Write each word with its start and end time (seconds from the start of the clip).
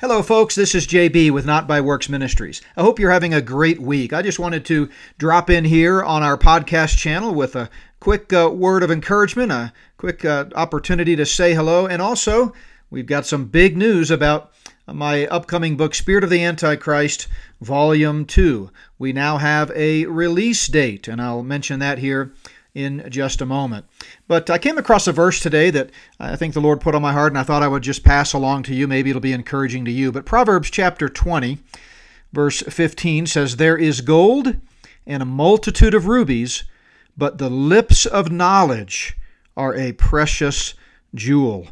Hello, 0.00 0.22
folks. 0.22 0.54
This 0.54 0.74
is 0.74 0.86
JB 0.86 1.30
with 1.30 1.44
Not 1.44 1.68
by 1.68 1.82
Works 1.82 2.08
Ministries. 2.08 2.62
I 2.74 2.80
hope 2.80 2.98
you're 2.98 3.10
having 3.10 3.34
a 3.34 3.42
great 3.42 3.82
week. 3.82 4.14
I 4.14 4.22
just 4.22 4.38
wanted 4.38 4.64
to 4.64 4.88
drop 5.18 5.50
in 5.50 5.66
here 5.66 6.02
on 6.02 6.22
our 6.22 6.38
podcast 6.38 6.96
channel 6.96 7.34
with 7.34 7.54
a 7.54 7.68
quick 8.00 8.32
uh, 8.32 8.48
word 8.50 8.82
of 8.82 8.90
encouragement, 8.90 9.52
a 9.52 9.74
quick 9.98 10.24
uh, 10.24 10.46
opportunity 10.54 11.16
to 11.16 11.26
say 11.26 11.52
hello, 11.52 11.86
and 11.86 12.00
also 12.00 12.54
we've 12.88 13.04
got 13.04 13.26
some 13.26 13.44
big 13.44 13.76
news 13.76 14.10
about 14.10 14.52
my 14.86 15.26
upcoming 15.26 15.76
book, 15.76 15.94
Spirit 15.94 16.24
of 16.24 16.30
the 16.30 16.42
Antichrist, 16.42 17.28
Volume 17.60 18.24
2. 18.24 18.70
We 18.98 19.12
now 19.12 19.36
have 19.36 19.70
a 19.72 20.06
release 20.06 20.66
date, 20.66 21.08
and 21.08 21.20
I'll 21.20 21.42
mention 21.42 21.78
that 21.80 21.98
here 21.98 22.32
in 22.74 23.04
just 23.10 23.40
a 23.40 23.46
moment. 23.46 23.86
But 24.28 24.48
I 24.48 24.58
came 24.58 24.78
across 24.78 25.06
a 25.06 25.12
verse 25.12 25.40
today 25.40 25.70
that 25.70 25.90
I 26.18 26.36
think 26.36 26.54
the 26.54 26.60
Lord 26.60 26.80
put 26.80 26.94
on 26.94 27.02
my 27.02 27.12
heart, 27.12 27.32
and 27.32 27.38
I 27.38 27.42
thought 27.42 27.62
I 27.62 27.68
would 27.68 27.82
just 27.82 28.04
pass 28.04 28.32
along 28.32 28.64
to 28.64 28.74
you. 28.74 28.86
Maybe 28.86 29.10
it'll 29.10 29.20
be 29.20 29.32
encouraging 29.32 29.84
to 29.86 29.90
you. 29.90 30.12
But 30.12 30.26
Proverbs 30.26 30.70
chapter 30.70 31.08
20, 31.08 31.58
verse 32.32 32.62
15 32.62 33.26
says, 33.26 33.56
There 33.56 33.76
is 33.76 34.00
gold 34.00 34.56
and 35.06 35.22
a 35.22 35.26
multitude 35.26 35.94
of 35.94 36.06
rubies, 36.06 36.64
but 37.16 37.38
the 37.38 37.50
lips 37.50 38.06
of 38.06 38.30
knowledge 38.30 39.16
are 39.56 39.74
a 39.74 39.92
precious 39.92 40.74
jewel. 41.14 41.68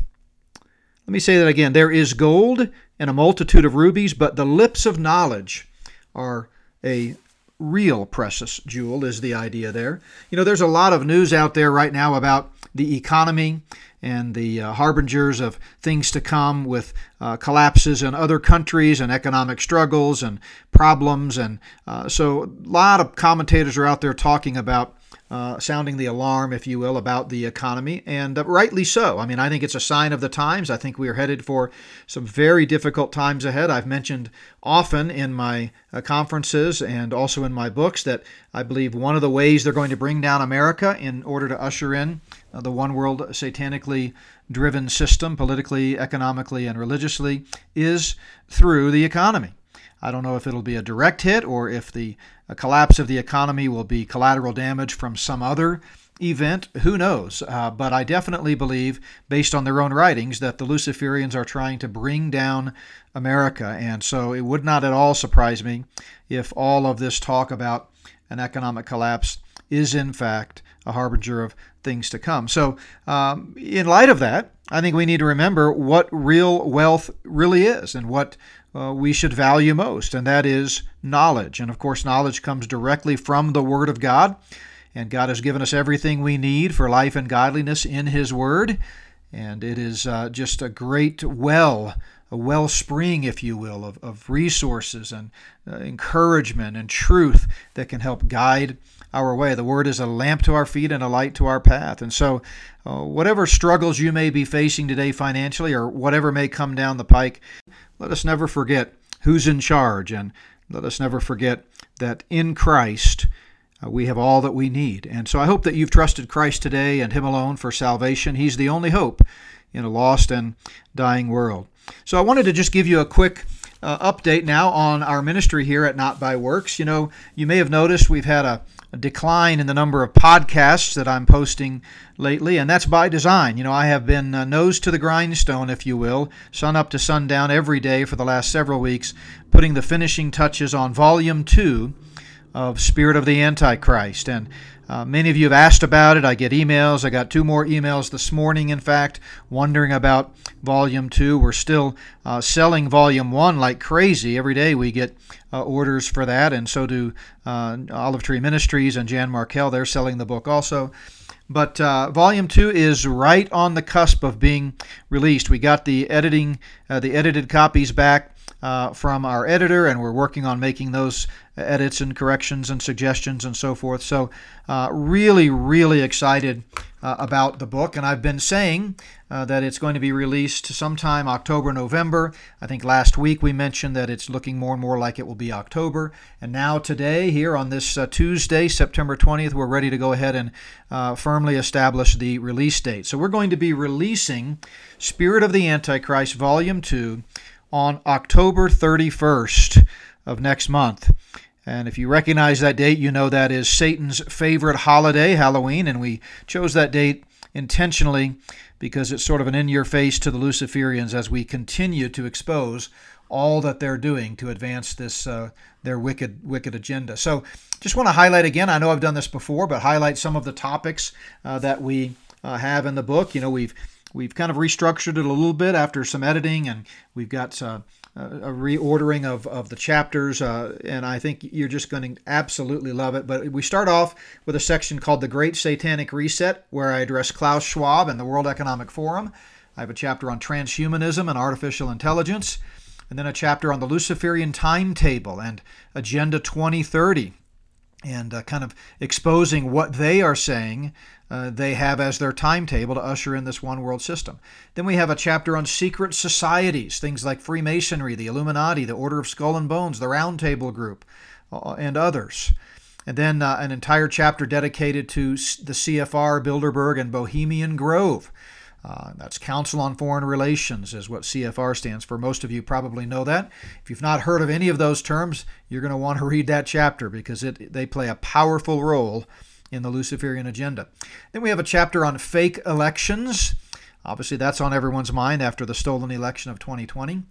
Let 1.06 1.12
me 1.12 1.20
say 1.20 1.38
that 1.38 1.48
again. 1.48 1.72
There 1.72 1.90
is 1.90 2.12
gold 2.12 2.68
and 2.98 3.08
a 3.08 3.14
multitude 3.14 3.64
of 3.64 3.74
rubies, 3.74 4.12
but 4.12 4.36
the 4.36 4.44
lips 4.44 4.84
of 4.84 4.98
knowledge 4.98 5.68
are 6.14 6.50
a 6.84 7.14
real 7.58 8.06
precious 8.06 8.60
jewel, 8.66 9.04
is 9.04 9.20
the 9.20 9.34
idea 9.34 9.72
there. 9.72 10.00
You 10.30 10.36
know, 10.36 10.44
there's 10.44 10.60
a 10.60 10.66
lot 10.66 10.92
of 10.92 11.04
news 11.04 11.32
out 11.32 11.54
there 11.54 11.70
right 11.70 11.92
now 11.92 12.14
about 12.14 12.52
the 12.74 12.96
economy 12.96 13.62
and 14.00 14.34
the 14.34 14.60
uh, 14.60 14.72
harbingers 14.74 15.40
of 15.40 15.58
things 15.80 16.10
to 16.12 16.20
come 16.20 16.64
with 16.64 16.92
uh, 17.20 17.36
collapses 17.36 18.02
in 18.02 18.14
other 18.14 18.38
countries 18.38 19.00
and 19.00 19.10
economic 19.10 19.60
struggles 19.60 20.22
and 20.22 20.38
problems. 20.70 21.36
And 21.36 21.58
uh, 21.86 22.08
so, 22.08 22.44
a 22.44 22.68
lot 22.68 23.00
of 23.00 23.16
commentators 23.16 23.76
are 23.76 23.86
out 23.86 24.00
there 24.00 24.14
talking 24.14 24.56
about 24.56 24.94
uh, 25.30 25.58
sounding 25.58 25.96
the 25.96 26.06
alarm, 26.06 26.52
if 26.52 26.66
you 26.66 26.78
will, 26.78 26.96
about 26.96 27.28
the 27.28 27.44
economy, 27.44 28.02
and 28.06 28.38
uh, 28.38 28.44
rightly 28.44 28.84
so. 28.84 29.18
I 29.18 29.26
mean, 29.26 29.38
I 29.38 29.48
think 29.48 29.62
it's 29.62 29.74
a 29.74 29.80
sign 29.80 30.12
of 30.12 30.20
the 30.20 30.28
times. 30.28 30.70
I 30.70 30.76
think 30.76 30.98
we 30.98 31.08
are 31.08 31.14
headed 31.14 31.44
for 31.44 31.70
some 32.06 32.26
very 32.26 32.64
difficult 32.64 33.12
times 33.12 33.44
ahead. 33.44 33.70
I've 33.70 33.86
mentioned 33.86 34.30
often 34.62 35.10
in 35.10 35.34
my 35.34 35.70
uh, 35.92 36.00
conferences 36.00 36.80
and 36.80 37.12
also 37.12 37.44
in 37.44 37.52
my 37.52 37.68
books 37.68 38.02
that 38.04 38.22
I 38.54 38.62
believe 38.62 38.94
one 38.94 39.16
of 39.16 39.20
the 39.20 39.30
ways 39.30 39.64
they're 39.64 39.72
going 39.72 39.90
to 39.90 39.96
bring 39.96 40.20
down 40.20 40.40
America 40.40 40.96
in 40.98 41.22
order 41.24 41.48
to 41.48 41.60
usher 41.60 41.94
in 41.94 42.20
uh, 42.52 42.60
the 42.62 42.72
one 42.72 42.94
world 42.94 43.20
satanically 43.30 44.14
driven 44.50 44.88
system, 44.88 45.36
politically, 45.36 45.98
economically, 45.98 46.66
and 46.66 46.78
religiously, 46.78 47.44
is 47.74 48.16
through 48.48 48.90
the 48.90 49.04
economy. 49.04 49.52
I 50.00 50.10
don't 50.10 50.22
know 50.22 50.36
if 50.36 50.46
it'll 50.46 50.62
be 50.62 50.76
a 50.76 50.82
direct 50.82 51.22
hit 51.22 51.44
or 51.44 51.68
if 51.68 51.90
the 51.90 52.16
collapse 52.56 52.98
of 52.98 53.08
the 53.08 53.18
economy 53.18 53.68
will 53.68 53.84
be 53.84 54.04
collateral 54.04 54.52
damage 54.52 54.94
from 54.94 55.16
some 55.16 55.42
other 55.42 55.80
event. 56.20 56.68
Who 56.82 56.96
knows? 56.96 57.42
Uh, 57.46 57.70
but 57.70 57.92
I 57.92 58.04
definitely 58.04 58.54
believe, 58.54 59.00
based 59.28 59.54
on 59.54 59.64
their 59.64 59.80
own 59.80 59.92
writings, 59.92 60.40
that 60.40 60.58
the 60.58 60.66
Luciferians 60.66 61.34
are 61.34 61.44
trying 61.44 61.78
to 61.80 61.88
bring 61.88 62.30
down 62.30 62.74
America. 63.14 63.76
And 63.78 64.02
so 64.02 64.32
it 64.32 64.42
would 64.42 64.64
not 64.64 64.84
at 64.84 64.92
all 64.92 65.14
surprise 65.14 65.62
me 65.62 65.84
if 66.28 66.52
all 66.56 66.86
of 66.86 66.98
this 66.98 67.20
talk 67.20 67.50
about 67.50 67.90
an 68.30 68.40
economic 68.40 68.86
collapse 68.86 69.38
is, 69.70 69.94
in 69.94 70.12
fact, 70.12 70.62
a 70.86 70.92
harbinger 70.92 71.42
of 71.42 71.54
things 71.82 72.10
to 72.10 72.18
come. 72.18 72.48
So, 72.48 72.76
um, 73.06 73.54
in 73.56 73.86
light 73.86 74.08
of 74.08 74.18
that, 74.18 74.52
I 74.70 74.80
think 74.80 74.94
we 74.94 75.06
need 75.06 75.18
to 75.18 75.24
remember 75.24 75.72
what 75.72 76.08
real 76.12 76.68
wealth 76.68 77.10
really 77.24 77.64
is 77.64 77.94
and 77.94 78.08
what 78.08 78.36
uh, 78.74 78.92
we 78.92 79.12
should 79.12 79.32
value 79.32 79.74
most, 79.74 80.14
and 80.14 80.26
that 80.26 80.44
is 80.44 80.82
knowledge. 81.02 81.60
And 81.60 81.70
of 81.70 81.78
course, 81.78 82.04
knowledge 82.04 82.42
comes 82.42 82.66
directly 82.66 83.16
from 83.16 83.52
the 83.52 83.62
Word 83.62 83.88
of 83.88 84.00
God, 84.00 84.36
and 84.94 85.10
God 85.10 85.28
has 85.28 85.40
given 85.40 85.62
us 85.62 85.72
everything 85.72 86.22
we 86.22 86.36
need 86.36 86.74
for 86.74 86.88
life 86.88 87.16
and 87.16 87.28
godliness 87.28 87.84
in 87.84 88.08
His 88.08 88.32
Word. 88.32 88.78
And 89.32 89.62
it 89.62 89.78
is 89.78 90.06
uh, 90.06 90.28
just 90.30 90.62
a 90.62 90.68
great 90.68 91.22
well, 91.22 91.94
a 92.30 92.36
wellspring, 92.36 93.24
if 93.24 93.42
you 93.42 93.56
will, 93.56 93.84
of, 93.84 93.98
of 94.02 94.28
resources 94.28 95.12
and 95.12 95.30
uh, 95.70 95.76
encouragement 95.76 96.76
and 96.76 96.88
truth 96.88 97.46
that 97.74 97.88
can 97.88 98.00
help 98.00 98.28
guide 98.28 98.76
our 99.12 99.34
way. 99.34 99.54
The 99.54 99.64
Word 99.64 99.86
is 99.86 100.00
a 100.00 100.06
lamp 100.06 100.42
to 100.42 100.54
our 100.54 100.66
feet 100.66 100.92
and 100.92 101.02
a 101.02 101.08
light 101.08 101.34
to 101.36 101.46
our 101.46 101.60
path. 101.60 102.02
And 102.02 102.12
so, 102.12 102.42
uh, 102.84 103.02
whatever 103.02 103.46
struggles 103.46 103.98
you 103.98 104.12
may 104.12 104.30
be 104.30 104.44
facing 104.44 104.88
today 104.88 105.12
financially 105.12 105.72
or 105.72 105.88
whatever 105.88 106.30
may 106.32 106.48
come 106.48 106.74
down 106.74 106.96
the 106.96 107.04
pike, 107.04 107.40
let 107.98 108.10
us 108.10 108.24
never 108.24 108.46
forget 108.46 108.94
who's 109.22 109.48
in 109.48 109.60
charge 109.60 110.12
and 110.12 110.32
let 110.70 110.84
us 110.84 111.00
never 111.00 111.20
forget 111.20 111.64
that 111.98 112.24
in 112.30 112.54
Christ 112.54 113.26
uh, 113.84 113.90
we 113.90 114.06
have 114.06 114.18
all 114.18 114.40
that 114.40 114.54
we 114.54 114.68
need. 114.68 115.06
And 115.06 115.28
so 115.28 115.40
I 115.40 115.46
hope 115.46 115.62
that 115.64 115.74
you've 115.74 115.90
trusted 115.90 116.28
Christ 116.28 116.62
today 116.62 117.00
and 117.00 117.12
Him 117.12 117.24
alone 117.24 117.56
for 117.56 117.72
salvation. 117.72 118.34
He's 118.36 118.56
the 118.56 118.68
only 118.68 118.90
hope 118.90 119.22
in 119.72 119.84
a 119.84 119.90
lost 119.90 120.30
and 120.30 120.54
dying 120.94 121.28
world. 121.28 121.66
So 122.04 122.18
I 122.18 122.22
wanted 122.22 122.44
to 122.44 122.52
just 122.52 122.72
give 122.72 122.86
you 122.86 123.00
a 123.00 123.06
quick 123.06 123.44
uh, 123.82 124.12
update 124.12 124.44
now 124.44 124.68
on 124.70 125.02
our 125.02 125.22
ministry 125.22 125.64
here 125.64 125.84
at 125.84 125.96
Not 125.96 126.20
by 126.20 126.36
Works. 126.36 126.78
You 126.78 126.84
know, 126.84 127.10
you 127.34 127.46
may 127.46 127.56
have 127.56 127.70
noticed 127.70 128.10
we've 128.10 128.24
had 128.24 128.44
a 128.44 128.62
a 128.77 128.77
decline 128.96 129.60
in 129.60 129.66
the 129.66 129.74
number 129.74 130.02
of 130.02 130.14
podcasts 130.14 130.94
that 130.94 131.06
I'm 131.06 131.26
posting 131.26 131.82
lately, 132.16 132.56
and 132.56 132.70
that's 132.70 132.86
by 132.86 133.08
design. 133.08 133.58
You 133.58 133.64
know, 133.64 133.72
I 133.72 133.86
have 133.86 134.06
been 134.06 134.34
uh, 134.34 134.44
nose 134.44 134.80
to 134.80 134.90
the 134.90 134.98
grindstone, 134.98 135.68
if 135.68 135.84
you 135.84 135.96
will, 135.96 136.30
sun 136.50 136.76
up 136.76 136.88
to 136.90 136.98
sundown 136.98 137.50
every 137.50 137.80
day 137.80 138.04
for 138.04 138.16
the 138.16 138.24
last 138.24 138.50
several 138.50 138.80
weeks, 138.80 139.12
putting 139.50 139.74
the 139.74 139.82
finishing 139.82 140.30
touches 140.30 140.74
on 140.74 140.94
volume 140.94 141.44
two 141.44 141.92
of 142.54 142.80
Spirit 142.80 143.16
of 143.16 143.26
the 143.26 143.42
Antichrist. 143.42 144.28
And 144.28 144.48
uh, 144.88 145.04
many 145.04 145.28
of 145.28 145.36
you 145.36 145.44
have 145.44 145.52
asked 145.52 145.82
about 145.82 146.16
it. 146.16 146.24
I 146.24 146.34
get 146.34 146.52
emails. 146.52 147.04
I 147.04 147.10
got 147.10 147.30
two 147.30 147.44
more 147.44 147.66
emails 147.66 148.10
this 148.10 148.32
morning, 148.32 148.70
in 148.70 148.80
fact, 148.80 149.20
wondering 149.50 149.92
about 149.92 150.34
Volume 150.62 151.10
2. 151.10 151.38
We're 151.38 151.52
still 151.52 151.94
uh, 152.24 152.40
selling 152.40 152.88
Volume 152.88 153.30
1 153.30 153.58
like 153.58 153.80
crazy. 153.80 154.38
Every 154.38 154.54
day 154.54 154.74
we 154.74 154.90
get 154.90 155.16
uh, 155.52 155.62
orders 155.62 156.08
for 156.08 156.24
that, 156.24 156.52
and 156.52 156.68
so 156.68 156.86
do 156.86 157.12
uh, 157.44 157.76
Olive 157.90 158.22
Tree 158.22 158.40
Ministries 158.40 158.96
and 158.96 159.08
Jan 159.08 159.30
Markell. 159.30 159.70
They're 159.70 159.84
selling 159.84 160.16
the 160.16 160.26
book 160.26 160.48
also. 160.48 160.90
But 161.50 161.80
uh, 161.80 162.10
Volume 162.10 162.48
2 162.48 162.70
is 162.70 163.06
right 163.06 163.50
on 163.52 163.74
the 163.74 163.82
cusp 163.82 164.22
of 164.22 164.38
being 164.38 164.74
released. 165.10 165.50
We 165.50 165.58
got 165.58 165.84
the 165.84 166.08
editing, 166.10 166.58
uh, 166.88 167.00
the 167.00 167.14
edited 167.14 167.48
copies 167.48 167.92
back 167.92 168.34
uh, 168.62 168.92
from 168.92 169.24
our 169.24 169.46
editor, 169.46 169.86
and 169.86 170.00
we're 170.00 170.12
working 170.12 170.44
on 170.44 170.58
making 170.58 170.92
those 170.92 171.26
edits 171.56 172.00
and 172.00 172.14
corrections 172.14 172.70
and 172.70 172.82
suggestions 172.82 173.44
and 173.44 173.56
so 173.56 173.74
forth. 173.74 174.02
So, 174.02 174.30
uh, 174.68 174.88
really, 174.92 175.48
really 175.50 176.02
excited 176.02 176.62
uh, 177.02 177.16
about 177.18 177.58
the 177.58 177.66
book. 177.66 177.96
And 177.96 178.04
I've 178.04 178.22
been 178.22 178.38
saying 178.38 178.96
uh, 179.30 179.44
that 179.44 179.62
it's 179.62 179.78
going 179.78 179.94
to 179.94 180.00
be 180.00 180.12
released 180.12 180.66
sometime 180.66 181.28
October, 181.28 181.72
November. 181.72 182.32
I 182.60 182.66
think 182.66 182.84
last 182.84 183.16
week 183.16 183.42
we 183.42 183.52
mentioned 183.52 183.94
that 183.96 184.10
it's 184.10 184.28
looking 184.28 184.58
more 184.58 184.72
and 184.72 184.80
more 184.80 184.98
like 184.98 185.18
it 185.18 185.26
will 185.26 185.34
be 185.34 185.52
October. 185.52 186.12
And 186.40 186.52
now, 186.52 186.78
today, 186.78 187.30
here 187.30 187.56
on 187.56 187.70
this 187.70 187.96
uh, 187.96 188.06
Tuesday, 188.06 188.68
September 188.68 189.16
20th, 189.16 189.54
we're 189.54 189.66
ready 189.66 189.90
to 189.90 189.98
go 189.98 190.12
ahead 190.12 190.34
and 190.34 190.50
uh, 190.90 191.14
firmly 191.14 191.56
establish 191.56 192.16
the 192.16 192.38
release 192.38 192.80
date. 192.80 193.06
So, 193.06 193.18
we're 193.18 193.28
going 193.28 193.50
to 193.50 193.56
be 193.56 193.72
releasing 193.72 194.58
Spirit 194.98 195.42
of 195.42 195.52
the 195.52 195.68
Antichrist, 195.68 196.34
Volume 196.34 196.80
2 196.80 197.22
on 197.72 198.00
October 198.06 198.68
31st 198.68 199.86
of 200.26 200.40
next 200.40 200.68
month. 200.68 201.10
And 201.66 201.86
if 201.86 201.98
you 201.98 202.08
recognize 202.08 202.60
that 202.60 202.76
date, 202.76 202.98
you 202.98 203.10
know 203.10 203.28
that 203.28 203.52
is 203.52 203.68
Satan's 203.68 204.20
favorite 204.32 204.76
holiday, 204.76 205.32
Halloween, 205.32 205.86
and 205.86 206.00
we 206.00 206.20
chose 206.46 206.72
that 206.72 206.90
date 206.90 207.24
intentionally 207.52 208.36
because 208.78 209.12
it's 209.12 209.24
sort 209.24 209.40
of 209.40 209.46
an 209.46 209.54
in 209.54 209.68
your 209.68 209.84
face 209.84 210.18
to 210.20 210.30
the 210.30 210.38
Luciferians 210.38 211.12
as 211.12 211.30
we 211.30 211.44
continue 211.44 212.08
to 212.08 212.24
expose 212.24 212.88
all 213.28 213.60
that 213.60 213.80
they're 213.80 213.98
doing 213.98 214.36
to 214.36 214.48
advance 214.48 214.94
this 214.94 215.26
uh, 215.26 215.50
their 215.82 215.98
wicked 215.98 216.40
wicked 216.42 216.74
agenda. 216.74 217.16
So, 217.16 217.42
just 217.80 217.96
want 217.96 218.08
to 218.08 218.12
highlight 218.12 218.44
again. 218.44 218.70
I 218.70 218.78
know 218.78 218.90
I've 218.90 219.00
done 219.00 219.14
this 219.14 219.28
before, 219.28 219.66
but 219.66 219.82
highlight 219.82 220.18
some 220.18 220.36
of 220.36 220.44
the 220.44 220.52
topics 220.52 221.12
uh, 221.44 221.58
that 221.58 221.82
we 221.82 222.14
uh, 222.42 222.56
have 222.56 222.86
in 222.86 222.94
the 222.94 223.02
book. 223.02 223.34
You 223.34 223.40
know, 223.40 223.50
we've 223.50 223.74
We've 224.14 224.34
kind 224.34 224.50
of 224.50 224.56
restructured 224.56 225.18
it 225.18 225.24
a 225.24 225.32
little 225.32 225.52
bit 225.52 225.74
after 225.74 226.04
some 226.04 226.22
editing, 226.22 226.68
and 226.68 226.86
we've 227.14 227.28
got 227.28 227.60
uh, 227.60 227.80
a 228.16 228.50
reordering 228.50 229.24
of, 229.24 229.46
of 229.46 229.68
the 229.68 229.76
chapters, 229.76 230.42
uh, 230.42 230.78
and 230.84 231.04
I 231.06 231.18
think 231.18 231.44
you're 231.52 231.68
just 231.68 231.90
going 231.90 232.16
to 232.16 232.22
absolutely 232.26 232.92
love 232.92 233.14
it. 233.14 233.26
But 233.26 233.48
we 233.50 233.62
start 233.62 233.88
off 233.88 234.14
with 234.46 234.56
a 234.56 234.60
section 234.60 234.98
called 234.98 235.20
The 235.20 235.28
Great 235.28 235.56
Satanic 235.56 236.12
Reset, 236.12 236.66
where 236.70 236.92
I 236.92 237.00
address 237.00 237.30
Klaus 237.30 237.64
Schwab 237.64 238.08
and 238.08 238.18
the 238.18 238.24
World 238.24 238.46
Economic 238.46 238.90
Forum. 238.90 239.32
I 239.76 239.80
have 239.80 239.90
a 239.90 239.94
chapter 239.94 240.30
on 240.30 240.40
transhumanism 240.40 241.28
and 241.28 241.38
artificial 241.38 241.90
intelligence, 241.90 242.58
and 243.10 243.18
then 243.18 243.26
a 243.26 243.32
chapter 243.32 243.72
on 243.72 243.80
the 243.80 243.86
Luciferian 243.86 244.52
timetable 244.52 245.40
and 245.40 245.62
Agenda 245.94 246.40
2030. 246.40 247.34
And 248.04 248.32
uh, 248.32 248.42
kind 248.42 248.62
of 248.62 248.74
exposing 249.00 249.70
what 249.70 249.94
they 249.94 250.22
are 250.22 250.36
saying 250.36 250.92
uh, 251.30 251.50
they 251.50 251.74
have 251.74 252.00
as 252.00 252.18
their 252.18 252.32
timetable 252.32 252.94
to 252.94 253.02
usher 253.02 253.34
in 253.34 253.44
this 253.44 253.62
one 253.62 253.82
world 253.82 254.00
system. 254.00 254.38
Then 254.74 254.86
we 254.86 254.94
have 254.94 255.10
a 255.10 255.14
chapter 255.14 255.56
on 255.56 255.66
secret 255.66 256.14
societies, 256.14 256.98
things 256.98 257.24
like 257.24 257.40
Freemasonry, 257.40 258.14
the 258.14 258.28
Illuminati, 258.28 258.84
the 258.84 258.94
Order 258.94 259.18
of 259.18 259.28
Skull 259.28 259.56
and 259.56 259.68
Bones, 259.68 260.00
the 260.00 260.08
Round 260.08 260.40
Table 260.40 260.72
Group, 260.72 261.04
uh, 261.52 261.74
and 261.74 261.96
others. 261.96 262.52
And 263.06 263.16
then 263.16 263.42
uh, 263.42 263.58
an 263.60 263.70
entire 263.70 264.08
chapter 264.08 264.46
dedicated 264.46 265.08
to 265.10 265.32
the 265.32 265.72
CFR, 265.72 266.42
Bilderberg, 266.42 266.98
and 267.00 267.12
Bohemian 267.12 267.76
Grove. 267.76 268.32
Uh, 268.84 269.12
that's 269.16 269.38
Council 269.38 269.80
on 269.80 269.96
Foreign 269.96 270.24
Relations, 270.24 270.94
is 270.94 271.08
what 271.08 271.22
CFR 271.22 271.76
stands 271.76 272.04
for. 272.04 272.16
Most 272.16 272.44
of 272.44 272.52
you 272.52 272.62
probably 272.62 273.06
know 273.06 273.24
that. 273.24 273.50
If 273.82 273.90
you've 273.90 274.02
not 274.02 274.20
heard 274.20 274.40
of 274.40 274.50
any 274.50 274.68
of 274.68 274.78
those 274.78 275.02
terms, 275.02 275.44
you're 275.68 275.80
going 275.80 275.90
to 275.90 275.96
want 275.96 276.18
to 276.18 276.24
read 276.24 276.46
that 276.46 276.66
chapter 276.66 277.10
because 277.10 277.42
it, 277.42 277.72
they 277.72 277.86
play 277.86 278.08
a 278.08 278.14
powerful 278.14 278.84
role 278.84 279.24
in 279.70 279.82
the 279.82 279.90
Luciferian 279.90 280.46
agenda. 280.46 280.88
Then 281.32 281.42
we 281.42 281.48
have 281.48 281.58
a 281.58 281.64
chapter 281.64 282.04
on 282.04 282.18
fake 282.18 282.60
elections. 282.64 283.54
Obviously, 284.04 284.36
that's 284.36 284.60
on 284.60 284.72
everyone's 284.72 285.12
mind 285.12 285.42
after 285.42 285.66
the 285.66 285.74
stolen 285.74 286.10
election 286.10 286.50
of 286.50 286.58
2020. 286.58 287.24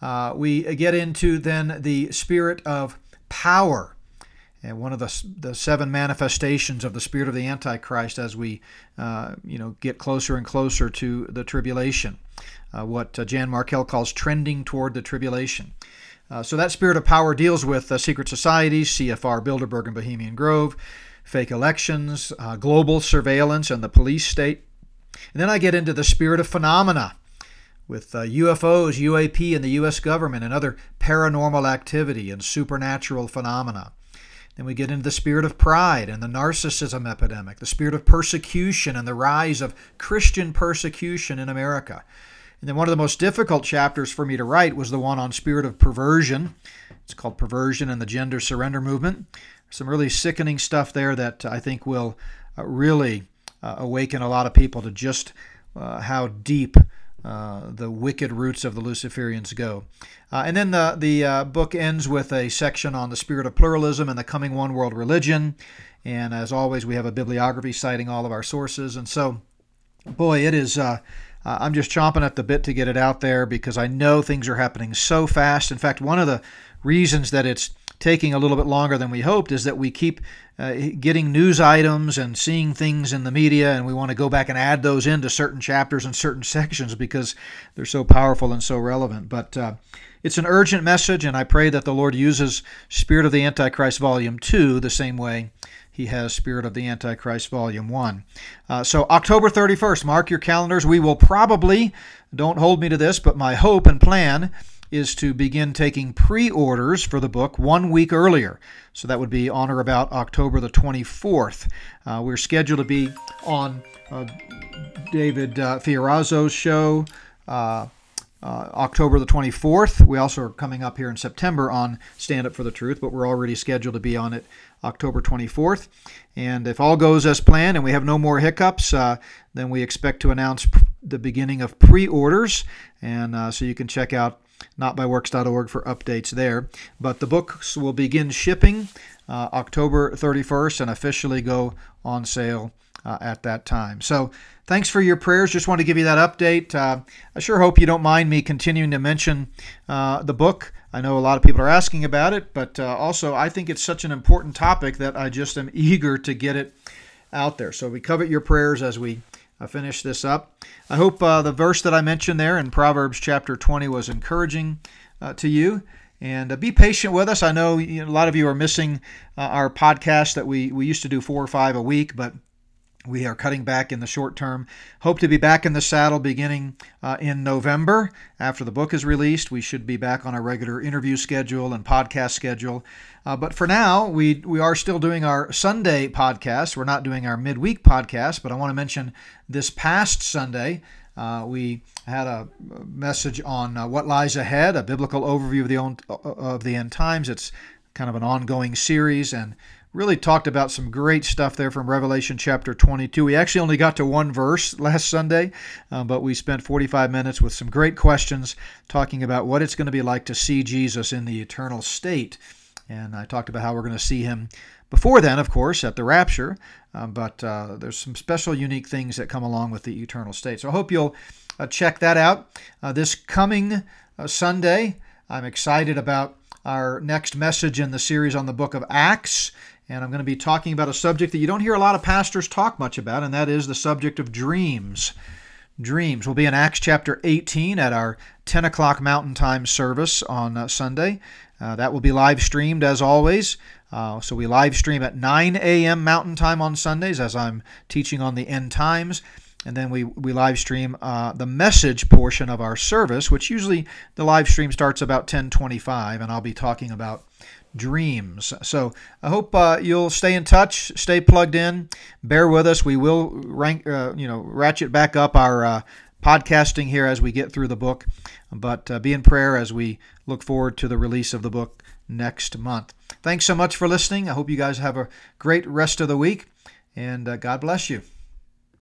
Uh, 0.00 0.34
we 0.36 0.74
get 0.76 0.94
into 0.94 1.38
then 1.38 1.78
the 1.80 2.12
spirit 2.12 2.60
of 2.66 2.98
power 3.28 3.96
and 4.62 4.78
one 4.78 4.92
of 4.92 4.98
the, 4.98 5.24
the 5.38 5.54
seven 5.54 5.90
manifestations 5.90 6.84
of 6.84 6.92
the 6.92 7.00
spirit 7.00 7.28
of 7.28 7.34
the 7.34 7.46
antichrist 7.46 8.18
as 8.18 8.36
we 8.36 8.60
uh, 8.98 9.34
you 9.44 9.58
know 9.58 9.76
get 9.80 9.98
closer 9.98 10.36
and 10.36 10.46
closer 10.46 10.88
to 10.88 11.26
the 11.26 11.44
tribulation 11.44 12.18
uh, 12.72 12.84
what 12.84 13.18
uh, 13.18 13.24
jan 13.24 13.50
markell 13.50 13.86
calls 13.86 14.12
trending 14.12 14.64
toward 14.64 14.94
the 14.94 15.02
tribulation 15.02 15.72
uh, 16.30 16.42
so 16.42 16.56
that 16.56 16.70
spirit 16.70 16.96
of 16.96 17.04
power 17.04 17.34
deals 17.34 17.64
with 17.64 17.90
uh, 17.90 17.98
secret 17.98 18.28
societies 18.28 18.90
cfr 18.90 19.42
bilderberg 19.42 19.86
and 19.86 19.94
bohemian 19.94 20.34
grove 20.34 20.76
fake 21.24 21.50
elections 21.50 22.32
uh, 22.38 22.56
global 22.56 23.00
surveillance 23.00 23.70
and 23.70 23.82
the 23.82 23.88
police 23.88 24.26
state 24.26 24.62
and 25.32 25.40
then 25.40 25.50
i 25.50 25.58
get 25.58 25.74
into 25.74 25.92
the 25.92 26.04
spirit 26.04 26.40
of 26.40 26.46
phenomena 26.46 27.16
with 27.88 28.12
UFOs, 28.12 28.98
UAP, 28.98 29.54
and 29.54 29.62
the 29.62 29.70
U.S. 29.70 30.00
government, 30.00 30.42
and 30.42 30.54
other 30.54 30.78
paranormal 30.98 31.68
activity 31.68 32.30
and 32.30 32.42
supernatural 32.42 33.28
phenomena. 33.28 33.92
Then 34.56 34.66
we 34.66 34.74
get 34.74 34.90
into 34.90 35.04
the 35.04 35.10
spirit 35.10 35.44
of 35.44 35.56
pride 35.56 36.08
and 36.08 36.22
the 36.22 36.26
narcissism 36.26 37.10
epidemic, 37.10 37.58
the 37.58 37.66
spirit 37.66 37.94
of 37.94 38.04
persecution 38.04 38.96
and 38.96 39.08
the 39.08 39.14
rise 39.14 39.60
of 39.60 39.74
Christian 39.96 40.52
persecution 40.52 41.38
in 41.38 41.48
America. 41.48 42.04
And 42.60 42.68
then 42.68 42.76
one 42.76 42.86
of 42.86 42.92
the 42.92 42.96
most 42.96 43.18
difficult 43.18 43.64
chapters 43.64 44.12
for 44.12 44.24
me 44.24 44.36
to 44.36 44.44
write 44.44 44.76
was 44.76 44.90
the 44.90 44.98
one 44.98 45.18
on 45.18 45.32
spirit 45.32 45.66
of 45.66 45.78
perversion. 45.78 46.54
It's 47.02 47.14
called 47.14 47.38
Perversion 47.38 47.88
and 47.88 48.00
the 48.00 48.06
Gender 48.06 48.38
Surrender 48.40 48.80
Movement. 48.80 49.26
Some 49.70 49.88
really 49.88 50.08
sickening 50.08 50.58
stuff 50.58 50.92
there 50.92 51.16
that 51.16 51.44
I 51.44 51.58
think 51.58 51.86
will 51.86 52.16
uh, 52.56 52.64
really 52.64 53.24
uh, 53.62 53.76
awaken 53.78 54.22
a 54.22 54.28
lot 54.28 54.46
of 54.46 54.54
people 54.54 54.82
to 54.82 54.90
just 54.90 55.32
uh, 55.74 56.02
how 56.02 56.28
deep 56.28 56.76
uh, 57.24 57.62
the 57.68 57.90
wicked 57.90 58.32
roots 58.32 58.64
of 58.64 58.74
the 58.74 58.80
Luciferians 58.80 59.54
go. 59.54 59.84
Uh, 60.32 60.42
and 60.46 60.56
then 60.56 60.70
the, 60.72 60.96
the 60.98 61.24
uh, 61.24 61.44
book 61.44 61.74
ends 61.74 62.08
with 62.08 62.32
a 62.32 62.48
section 62.48 62.94
on 62.94 63.10
the 63.10 63.16
spirit 63.16 63.46
of 63.46 63.54
pluralism 63.54 64.08
and 64.08 64.18
the 64.18 64.24
coming 64.24 64.54
one 64.54 64.74
world 64.74 64.92
religion. 64.92 65.54
And 66.04 66.34
as 66.34 66.52
always, 66.52 66.84
we 66.84 66.96
have 66.96 67.06
a 67.06 67.12
bibliography 67.12 67.72
citing 67.72 68.08
all 68.08 68.26
of 68.26 68.32
our 68.32 68.42
sources. 68.42 68.96
And 68.96 69.08
so, 69.08 69.40
boy, 70.04 70.44
it 70.44 70.54
is. 70.54 70.76
Uh, 70.76 70.98
uh, 71.44 71.58
I'm 71.60 71.74
just 71.74 71.90
chomping 71.90 72.22
at 72.22 72.36
the 72.36 72.42
bit 72.42 72.62
to 72.64 72.72
get 72.72 72.88
it 72.88 72.96
out 72.96 73.20
there 73.20 73.46
because 73.46 73.76
I 73.76 73.86
know 73.86 74.22
things 74.22 74.48
are 74.48 74.56
happening 74.56 74.94
so 74.94 75.26
fast. 75.26 75.72
In 75.72 75.78
fact, 75.78 76.00
one 76.00 76.18
of 76.18 76.26
the 76.26 76.40
reasons 76.82 77.30
that 77.30 77.46
it's 77.46 77.70
taking 78.02 78.34
a 78.34 78.38
little 78.38 78.56
bit 78.56 78.66
longer 78.66 78.98
than 78.98 79.10
we 79.10 79.20
hoped 79.20 79.52
is 79.52 79.62
that 79.62 79.78
we 79.78 79.88
keep 79.88 80.20
uh, 80.58 80.74
getting 80.98 81.30
news 81.30 81.60
items 81.60 82.18
and 82.18 82.36
seeing 82.36 82.74
things 82.74 83.12
in 83.12 83.22
the 83.22 83.30
media, 83.30 83.72
and 83.74 83.86
we 83.86 83.94
want 83.94 84.10
to 84.10 84.16
go 84.16 84.28
back 84.28 84.48
and 84.48 84.58
add 84.58 84.82
those 84.82 85.06
into 85.06 85.30
certain 85.30 85.60
chapters 85.60 86.04
and 86.04 86.14
certain 86.14 86.42
sections 86.42 86.96
because 86.96 87.36
they're 87.74 87.84
so 87.84 88.02
powerful 88.02 88.52
and 88.52 88.62
so 88.62 88.76
relevant. 88.76 89.28
But 89.28 89.56
uh, 89.56 89.74
it's 90.24 90.36
an 90.36 90.46
urgent 90.46 90.82
message, 90.82 91.24
and 91.24 91.36
I 91.36 91.44
pray 91.44 91.70
that 91.70 91.84
the 91.84 91.94
Lord 91.94 92.16
uses 92.16 92.64
Spirit 92.88 93.24
of 93.24 93.30
the 93.30 93.44
Antichrist 93.44 94.00
Volume 94.00 94.40
2 94.40 94.80
the 94.80 94.90
same 94.90 95.16
way 95.16 95.52
he 95.88 96.06
has 96.06 96.34
Spirit 96.34 96.64
of 96.64 96.74
the 96.74 96.88
Antichrist 96.88 97.50
Volume 97.50 97.88
1. 97.88 98.24
Uh, 98.68 98.82
so, 98.82 99.06
October 99.10 99.48
31st, 99.48 100.04
mark 100.04 100.28
your 100.28 100.40
calendars. 100.40 100.84
We 100.84 100.98
will 100.98 101.16
probably, 101.16 101.92
don't 102.34 102.58
hold 102.58 102.80
me 102.80 102.88
to 102.88 102.96
this, 102.96 103.20
but 103.20 103.36
my 103.36 103.54
hope 103.54 103.86
and 103.86 104.00
plan 104.00 104.50
is 104.92 105.14
to 105.16 105.34
begin 105.34 105.72
taking 105.72 106.12
pre 106.12 106.50
orders 106.50 107.02
for 107.02 107.18
the 107.18 107.28
book 107.28 107.58
one 107.58 107.90
week 107.90 108.12
earlier. 108.12 108.60
So 108.92 109.08
that 109.08 109.18
would 109.18 109.30
be 109.30 109.48
on 109.48 109.70
or 109.70 109.80
about 109.80 110.12
October 110.12 110.60
the 110.60 110.68
24th. 110.68 111.68
Uh, 112.06 112.20
we're 112.22 112.36
scheduled 112.36 112.78
to 112.78 112.84
be 112.84 113.10
on 113.44 113.82
uh, 114.10 114.26
David 115.10 115.58
uh, 115.58 115.78
Fiorazo's 115.78 116.52
show. 116.52 117.06
Uh, 117.48 117.86
uh, 118.42 118.70
October 118.74 119.20
the 119.20 119.26
24th. 119.26 120.04
We 120.04 120.18
also 120.18 120.42
are 120.42 120.50
coming 120.50 120.82
up 120.82 120.96
here 120.96 121.08
in 121.08 121.16
September 121.16 121.70
on 121.70 122.00
Stand 122.18 122.46
Up 122.46 122.54
for 122.54 122.64
the 122.64 122.72
Truth, 122.72 123.00
but 123.00 123.12
we're 123.12 123.26
already 123.26 123.54
scheduled 123.54 123.94
to 123.94 124.00
be 124.00 124.16
on 124.16 124.32
it 124.32 124.44
October 124.82 125.22
24th. 125.22 125.86
And 126.34 126.66
if 126.66 126.80
all 126.80 126.96
goes 126.96 127.24
as 127.24 127.40
planned 127.40 127.76
and 127.76 127.84
we 127.84 127.92
have 127.92 128.04
no 128.04 128.18
more 128.18 128.40
hiccups, 128.40 128.92
uh, 128.92 129.18
then 129.54 129.70
we 129.70 129.80
expect 129.80 130.20
to 130.22 130.32
announce 130.32 130.66
the 131.02 131.20
beginning 131.20 131.62
of 131.62 131.78
pre 131.78 132.08
orders. 132.08 132.64
And 133.00 133.36
uh, 133.36 133.52
so 133.52 133.64
you 133.64 133.76
can 133.76 133.86
check 133.86 134.12
out 134.12 134.40
notbyworks.org 134.78 135.68
for 135.68 135.82
updates 135.82 136.30
there. 136.30 136.68
But 137.00 137.20
the 137.20 137.26
books 137.26 137.76
will 137.76 137.92
begin 137.92 138.30
shipping 138.30 138.88
uh, 139.28 139.48
October 139.52 140.12
31st 140.12 140.80
and 140.82 140.90
officially 140.90 141.40
go 141.40 141.74
on 142.04 142.24
sale 142.24 142.72
uh, 143.04 143.18
at 143.20 143.42
that 143.42 143.64
time. 143.66 144.00
So 144.00 144.30
thanks 144.66 144.88
for 144.88 145.00
your 145.00 145.16
prayers. 145.16 145.50
Just 145.50 145.68
want 145.68 145.80
to 145.80 145.84
give 145.84 145.98
you 145.98 146.04
that 146.04 146.18
update. 146.18 146.74
Uh, 146.74 147.00
I 147.34 147.40
sure 147.40 147.60
hope 147.60 147.78
you 147.78 147.86
don't 147.86 148.02
mind 148.02 148.30
me 148.30 148.42
continuing 148.42 148.90
to 148.90 148.98
mention 148.98 149.48
uh, 149.88 150.22
the 150.22 150.34
book. 150.34 150.72
I 150.92 151.00
know 151.00 151.16
a 151.16 151.20
lot 151.20 151.36
of 151.36 151.42
people 151.42 151.62
are 151.62 151.68
asking 151.68 152.04
about 152.04 152.34
it, 152.34 152.52
but 152.52 152.78
uh, 152.78 152.96
also 152.96 153.34
I 153.34 153.48
think 153.48 153.70
it's 153.70 153.82
such 153.82 154.04
an 154.04 154.12
important 154.12 154.54
topic 154.54 154.98
that 154.98 155.16
I 155.16 155.30
just 155.30 155.56
am 155.56 155.70
eager 155.74 156.18
to 156.18 156.34
get 156.34 156.56
it 156.56 156.74
out 157.32 157.58
there. 157.58 157.72
So 157.72 157.88
we 157.88 158.00
covet 158.00 158.28
your 158.28 158.40
prayers 158.40 158.82
as 158.82 158.98
we 158.98 159.22
uh, 159.62 159.66
finish 159.66 160.02
this 160.02 160.24
up. 160.24 160.64
I 160.90 160.96
hope 160.96 161.22
uh, 161.22 161.40
the 161.42 161.52
verse 161.52 161.82
that 161.82 161.94
I 161.94 162.00
mentioned 162.00 162.40
there 162.40 162.58
in 162.58 162.70
Proverbs 162.70 163.20
chapter 163.20 163.56
20 163.56 163.86
was 163.88 164.08
encouraging 164.08 164.80
uh, 165.20 165.34
to 165.34 165.48
you. 165.48 165.82
And 166.20 166.52
uh, 166.52 166.56
be 166.56 166.72
patient 166.72 167.14
with 167.14 167.28
us. 167.28 167.42
I 167.42 167.52
know, 167.52 167.78
you 167.78 168.04
know, 168.04 168.10
a 168.10 168.12
lot 168.12 168.28
of 168.28 168.36
you 168.36 168.46
are 168.48 168.54
missing 168.54 169.00
uh, 169.36 169.42
our 169.42 169.70
podcast 169.70 170.34
that 170.34 170.46
we, 170.46 170.70
we 170.72 170.86
used 170.86 171.02
to 171.02 171.08
do 171.08 171.20
four 171.20 171.42
or 171.42 171.48
five 171.48 171.76
a 171.76 171.82
week, 171.82 172.14
but 172.16 172.34
we 173.06 173.26
are 173.26 173.34
cutting 173.34 173.64
back 173.64 173.90
in 173.90 174.00
the 174.00 174.06
short 174.06 174.36
term. 174.36 174.66
Hope 175.00 175.18
to 175.18 175.28
be 175.28 175.36
back 175.36 175.66
in 175.66 175.72
the 175.72 175.80
saddle 175.80 176.20
beginning 176.20 176.76
uh, 177.02 177.16
in 177.20 177.42
November. 177.42 178.10
After 178.38 178.64
the 178.64 178.70
book 178.70 178.94
is 178.94 179.04
released, 179.04 179.50
we 179.50 179.60
should 179.60 179.86
be 179.86 179.96
back 179.96 180.24
on 180.24 180.34
our 180.34 180.42
regular 180.42 180.80
interview 180.80 181.16
schedule 181.16 181.72
and 181.72 181.84
podcast 181.84 182.32
schedule. 182.32 182.84
Uh, 183.26 183.36
but 183.36 183.54
for 183.54 183.66
now, 183.66 184.06
we, 184.06 184.42
we 184.44 184.60
are 184.60 184.74
still 184.74 184.98
doing 184.98 185.24
our 185.24 185.52
Sunday 185.52 186.08
podcast. 186.08 186.76
We're 186.76 186.84
not 186.84 187.02
doing 187.02 187.26
our 187.26 187.36
midweek 187.36 187.82
podcast, 187.82 188.42
but 188.42 188.52
I 188.52 188.54
want 188.54 188.70
to 188.70 188.74
mention 188.74 189.12
this 189.48 189.70
past 189.70 190.22
Sunday, 190.22 190.82
uh, 191.16 191.44
we 191.46 191.82
had 192.06 192.26
a 192.26 192.48
message 192.84 193.40
on 193.44 193.76
uh, 193.76 193.86
what 193.86 194.06
lies 194.06 194.36
ahead, 194.36 194.76
a 194.76 194.82
biblical 194.82 195.22
overview 195.22 195.62
of 195.62 195.68
the, 195.68 195.76
own, 195.76 195.96
of 196.08 196.64
the 196.64 196.74
end 196.74 196.92
times. 196.92 197.28
It's 197.28 197.52
kind 197.94 198.08
of 198.08 198.16
an 198.16 198.22
ongoing 198.22 198.74
series, 198.74 199.32
and 199.32 199.54
really 199.92 200.16
talked 200.16 200.46
about 200.46 200.70
some 200.70 200.90
great 200.90 201.24
stuff 201.24 201.54
there 201.54 201.70
from 201.70 201.88
Revelation 201.88 202.38
chapter 202.38 202.72
22. 202.72 203.26
We 203.26 203.36
actually 203.36 203.60
only 203.60 203.76
got 203.76 203.96
to 203.96 204.06
one 204.06 204.32
verse 204.32 204.78
last 204.80 205.06
Sunday, 205.06 205.52
uh, 205.90 206.02
but 206.02 206.22
we 206.22 206.34
spent 206.34 206.62
45 206.62 207.10
minutes 207.10 207.42
with 207.42 207.52
some 207.52 207.68
great 207.68 207.94
questions 207.94 208.56
talking 208.88 209.22
about 209.22 209.46
what 209.46 209.60
it's 209.60 209.74
going 209.74 209.86
to 209.86 209.92
be 209.92 210.00
like 210.00 210.24
to 210.26 210.34
see 210.34 210.62
Jesus 210.62 211.12
in 211.12 211.26
the 211.26 211.42
eternal 211.42 211.82
state. 211.82 212.38
And 212.88 213.14
I 213.14 213.26
talked 213.26 213.50
about 213.50 213.62
how 213.62 213.74
we're 213.74 213.82
going 213.82 213.92
to 213.92 213.98
see 213.98 214.22
him 214.22 214.48
before 214.88 215.20
then, 215.20 215.38
of 215.38 215.50
course, 215.50 215.84
at 215.84 215.96
the 215.96 216.04
rapture, 216.04 216.56
uh, 216.94 217.06
but 217.06 217.44
uh, 217.44 217.76
there's 217.78 217.98
some 217.98 218.16
special, 218.16 218.54
unique 218.54 218.88
things 218.88 219.16
that 219.16 219.28
come 219.28 219.42
along 219.42 219.70
with 219.70 219.82
the 219.82 220.02
eternal 220.02 220.32
state. 220.32 220.60
So 220.60 220.68
I 220.68 220.72
hope 220.72 220.90
you'll 220.90 221.14
uh, 221.58 221.66
check 221.66 221.98
that 221.98 222.16
out. 222.16 222.48
Uh, 222.82 222.92
this 222.92 223.14
coming 223.14 223.82
Sunday, 224.24 224.96
I'm 225.28 225.44
excited 225.44 225.98
about 225.98 226.36
our 226.64 227.00
next 227.00 227.34
message 227.34 227.80
in 227.80 227.90
the 227.90 227.98
series 227.98 228.36
on 228.36 228.46
the 228.46 228.52
book 228.52 228.74
of 228.74 228.84
Acts 228.88 229.50
and 229.92 230.02
I'm 230.02 230.10
going 230.10 230.20
to 230.20 230.24
be 230.24 230.36
talking 230.36 230.72
about 230.72 230.88
a 230.88 230.94
subject 230.94 231.32
that 231.32 231.38
you 231.38 231.46
don't 231.46 231.60
hear 231.60 231.74
a 231.74 231.78
lot 231.78 231.94
of 231.94 232.02
pastors 232.02 232.48
talk 232.48 232.78
much 232.78 232.96
about, 232.96 233.22
and 233.22 233.34
that 233.34 233.50
is 233.50 233.66
the 233.66 233.74
subject 233.74 234.18
of 234.18 234.32
dreams. 234.32 235.12
Dreams. 235.78 236.26
We'll 236.26 236.34
be 236.34 236.46
in 236.46 236.54
Acts 236.54 236.80
chapter 236.80 237.20
18 237.24 237.78
at 237.78 237.92
our 237.92 238.16
10 238.46 238.64
o'clock 238.64 239.02
Mountain 239.02 239.34
Time 239.34 239.66
service 239.66 240.22
on 240.22 240.56
uh, 240.56 240.66
Sunday. 240.66 241.20
Uh, 241.60 241.76
that 241.76 241.92
will 241.92 242.00
be 242.00 242.10
live 242.10 242.42
streamed 242.42 242.82
as 242.82 243.02
always. 243.02 243.58
Uh, 243.90 244.18
so 244.20 244.34
we 244.34 244.46
live 244.46 244.74
stream 244.74 245.02
at 245.02 245.14
9 245.14 245.56
a.m. 245.56 246.02
Mountain 246.02 246.36
Time 246.36 246.62
on 246.62 246.74
Sundays 246.74 247.20
as 247.20 247.36
I'm 247.36 247.62
teaching 247.90 248.22
on 248.22 248.34
the 248.34 248.48
end 248.48 248.72
times. 248.72 249.20
and 249.66 249.76
then 249.76 249.90
we, 249.90 250.04
we 250.04 250.32
live 250.32 250.58
stream 250.58 250.96
uh, 251.02 251.32
the 251.34 251.46
message 251.46 252.08
portion 252.08 252.48
of 252.48 252.62
our 252.62 252.76
service, 252.76 253.30
which 253.30 253.50
usually 253.50 253.86
the 254.14 254.24
live 254.24 254.48
stream 254.48 254.72
starts 254.72 255.02
about 255.02 255.22
1025, 255.22 256.22
and 256.22 256.32
I'll 256.32 256.40
be 256.40 256.54
talking 256.54 256.90
about 256.90 257.24
dreams. 257.74 258.52
So 258.62 258.92
I 259.22 259.28
hope 259.28 259.54
uh, 259.54 259.78
you'll 259.80 260.10
stay 260.10 260.34
in 260.34 260.44
touch, 260.44 260.92
stay 260.96 261.20
plugged 261.20 261.54
in, 261.54 261.88
bear 262.22 262.48
with 262.48 262.66
us. 262.66 262.84
We 262.84 262.96
will 262.96 263.30
rank, 263.30 263.86
uh, 263.86 264.14
you 264.16 264.28
know, 264.28 264.40
ratchet 264.40 264.92
back 264.92 265.16
up 265.16 265.36
our 265.36 265.64
uh, 265.64 265.80
podcasting 266.22 266.86
here 266.86 267.06
as 267.06 267.20
we 267.20 267.32
get 267.32 267.52
through 267.52 267.68
the 267.68 267.76
book, 267.76 268.06
but 268.50 268.90
uh, 268.90 268.98
be 268.98 269.12
in 269.12 269.22
prayer 269.22 269.56
as 269.56 269.72
we 269.72 269.98
look 270.26 270.42
forward 270.42 270.76
to 270.78 270.88
the 270.88 270.98
release 270.98 271.34
of 271.34 271.42
the 271.42 271.50
book 271.50 271.82
next 272.08 272.58
month. 272.58 272.94
Thanks 273.22 273.44
so 273.44 273.54
much 273.54 273.76
for 273.76 273.88
listening. 273.88 274.28
I 274.28 274.34
hope 274.34 274.50
you 274.50 274.56
guys 274.56 274.78
have 274.78 274.96
a 274.96 275.08
great 275.38 275.66
rest 275.66 276.00
of 276.00 276.08
the 276.08 276.16
week, 276.16 276.46
and 276.94 277.28
uh, 277.28 277.36
God 277.36 277.60
bless 277.60 277.90
you. 277.90 278.02